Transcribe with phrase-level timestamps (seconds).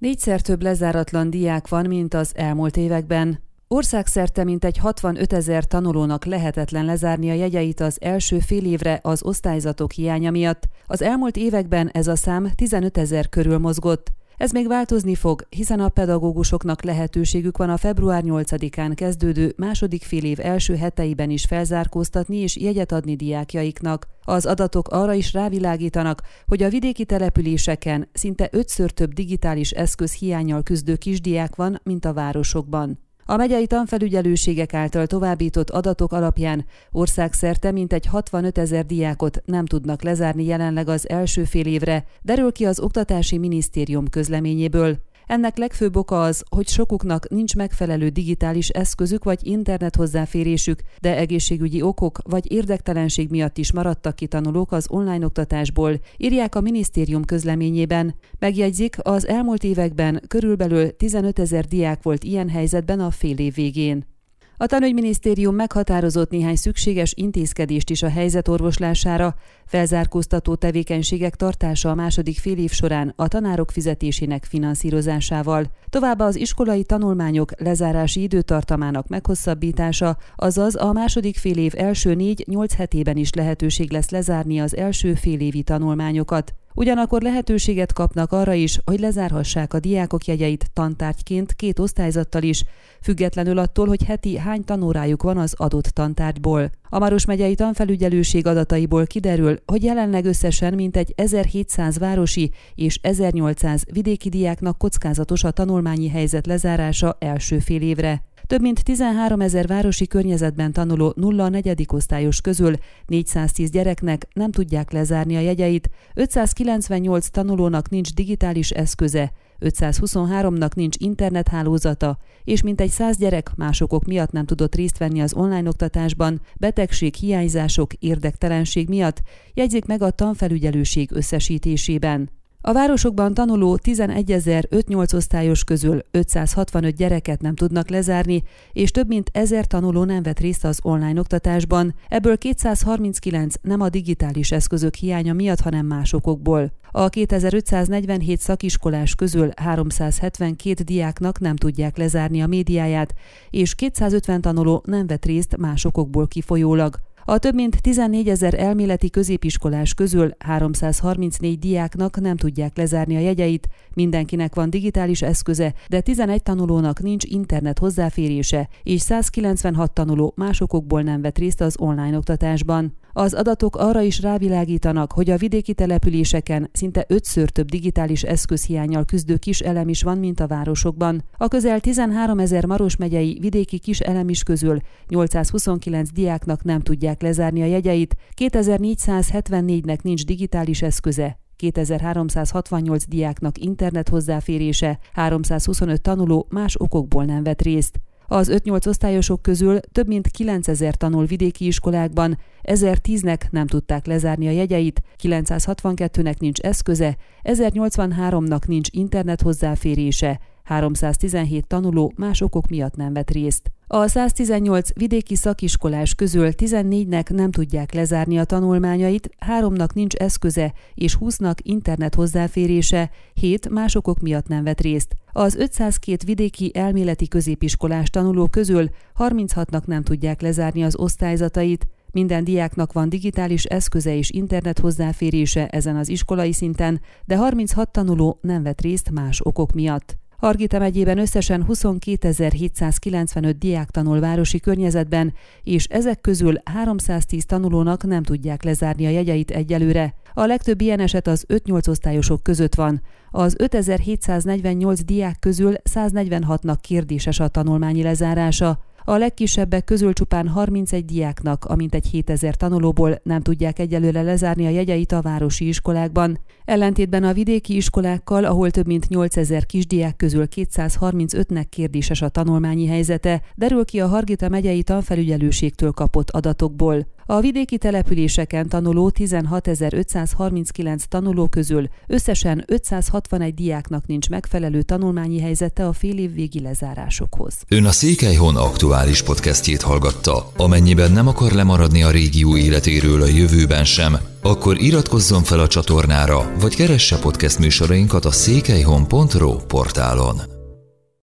[0.00, 3.38] Négyszer több lezáratlan diák van, mint az elmúlt években.
[3.68, 9.92] Országszerte mintegy 65 ezer tanulónak lehetetlen lezárni a jegyeit az első fél évre az osztályzatok
[9.92, 10.62] hiánya miatt.
[10.86, 14.12] Az elmúlt években ez a szám 15 ezer körül mozgott.
[14.40, 20.24] Ez még változni fog, hiszen a pedagógusoknak lehetőségük van a február 8-án kezdődő második fél
[20.24, 24.06] év első heteiben is felzárkóztatni és jegyet adni diákjaiknak.
[24.24, 30.62] Az adatok arra is rávilágítanak, hogy a vidéki településeken szinte ötször több digitális eszköz hiányal
[30.62, 33.09] küzdő kisdiák van, mint a városokban.
[33.30, 40.44] A megyei tanfelügyelőségek által továbbított adatok alapján országszerte mintegy 65 ezer diákot nem tudnak lezárni
[40.44, 44.96] jelenleg az első fél évre, derül ki az Oktatási Minisztérium közleményéből.
[45.30, 51.82] Ennek legfőbb oka az, hogy sokuknak nincs megfelelő digitális eszközük vagy internet hozzáférésük, de egészségügyi
[51.82, 58.14] okok vagy érdektelenség miatt is maradtak ki tanulók az online oktatásból, írják a minisztérium közleményében.
[58.38, 64.04] Megjegyzik, az elmúlt években körülbelül 15 ezer diák volt ilyen helyzetben a fél év végén.
[64.62, 69.34] A tanügyminisztérium meghatározott néhány szükséges intézkedést is a helyzet orvoslására,
[69.66, 76.84] felzárkóztató tevékenységek tartása a második fél év során a tanárok fizetésének finanszírozásával, továbbá az iskolai
[76.84, 84.10] tanulmányok lezárási időtartamának meghosszabbítása, azaz a második fél év első négy-nyolc hetében is lehetőség lesz
[84.10, 86.54] lezárni az első fél évi tanulmányokat.
[86.80, 92.64] Ugyanakkor lehetőséget kapnak arra is, hogy lezárhassák a diákok jegyeit tantárgyként két osztályzattal is,
[93.02, 96.70] függetlenül attól, hogy heti hány tanórájuk van az adott tantárgyból.
[96.88, 104.28] A Maros megyei tanfelügyelőség adataiból kiderül, hogy jelenleg összesen mintegy 1700 városi és 1800 vidéki
[104.28, 108.22] diáknak kockázatos a tanulmányi helyzet lezárása első fél évre.
[108.50, 111.92] Több mint 13 ezer városi környezetben tanuló 0-4.
[111.92, 112.74] osztályos közül
[113.06, 122.18] 410 gyereknek nem tudják lezárni a jegyeit, 598 tanulónak nincs digitális eszköze, 523-nak nincs internethálózata,
[122.44, 127.14] és mintegy 100 gyerek más okok miatt nem tudott részt venni az online oktatásban, betegség,
[127.14, 129.22] hiányzások, érdektelenség miatt,
[129.54, 132.39] jegyzik meg a tanfelügyelőség összesítésében.
[132.62, 139.66] A városokban tanuló 11.058 osztályos közül 565 gyereket nem tudnak lezárni, és több mint 1000
[139.66, 145.60] tanuló nem vett részt az online oktatásban, ebből 239 nem a digitális eszközök hiánya miatt,
[145.60, 146.72] hanem más okokból.
[146.90, 153.14] A 2547 szakiskolás közül 372 diáknak nem tudják lezárni a médiáját,
[153.50, 157.00] és 250 tanuló nem vett részt más okokból kifolyólag.
[157.30, 163.68] A több mint 14 ezer elméleti középiskolás közül 334 diáknak nem tudják lezárni a jegyeit,
[163.94, 171.20] mindenkinek van digitális eszköze, de 11 tanulónak nincs internet hozzáférése, és 196 tanuló másokokból nem
[171.20, 172.96] vett részt az online oktatásban.
[173.12, 179.36] Az adatok arra is rávilágítanak, hogy a vidéki településeken szinte ötször több digitális eszközhiányjal küzdő
[179.36, 181.24] kis elem is van, mint a városokban.
[181.36, 184.78] A közel 13 ezer Maros megyei vidéki kis elem is közül
[185.08, 194.98] 829 diáknak nem tudják lezárni a jegyeit, 2474-nek nincs digitális eszköze, 2368 diáknak internet hozzáférése,
[195.12, 198.00] 325 tanuló más okokból nem vett részt.
[198.32, 204.50] Az 5-8 osztályosok közül több mint 9000 tanul vidéki iskolákban, 1010-nek nem tudták lezárni a
[204.50, 213.30] jegyeit, 962-nek nincs eszköze, 1083-nak nincs internet hozzáférése, 317 tanuló más okok miatt nem vett
[213.30, 213.70] részt.
[213.86, 219.30] A 118 vidéki szakiskolás közül 14-nek nem tudják lezárni a tanulmányait,
[219.60, 225.14] 3-nak nincs eszköze és 20-nak internet hozzáférése, 7 más okok miatt nem vett részt.
[225.32, 228.88] Az 502 vidéki elméleti középiskolás tanuló közül
[229.18, 235.96] 36-nak nem tudják lezárni az osztályzatait, minden diáknak van digitális eszköze és internet hozzáférése ezen
[235.96, 240.18] az iskolai szinten, de 36 tanuló nem vett részt más okok miatt.
[240.40, 248.62] Hargita megyében összesen 22.795 diák tanul városi környezetben, és ezek közül 310 tanulónak nem tudják
[248.62, 250.14] lezárni a jegyeit egyelőre.
[250.34, 253.02] A legtöbb ilyen eset az 5-8 osztályosok között van.
[253.30, 258.84] Az 5748 diák közül 146-nak kérdéses a tanulmányi lezárása.
[259.04, 264.70] A legkisebbek közül csupán 31 diáknak, amint egy 7000 tanulóból nem tudják egyelőre lezárni a
[264.70, 266.38] jegyeit a városi iskolákban.
[266.64, 273.42] Ellentétben a vidéki iskolákkal, ahol több mint 8000 kisdiák közül 235-nek kérdéses a tanulmányi helyzete,
[273.54, 277.06] derül ki a Hargita megyei tanfelügyelőségtől kapott adatokból.
[277.32, 285.92] A vidéki településeken tanuló 16.539 tanuló közül összesen 561 diáknak nincs megfelelő tanulmányi helyzete a
[285.92, 287.54] fél év végi lezárásokhoz.
[287.68, 290.52] Ön a Székelyhon aktuális podcastjét hallgatta.
[290.56, 296.52] Amennyiben nem akar lemaradni a régió életéről a jövőben sem, akkor iratkozzon fel a csatornára,
[296.60, 300.59] vagy keresse podcast műsorainkat a székelyhon.pro portálon.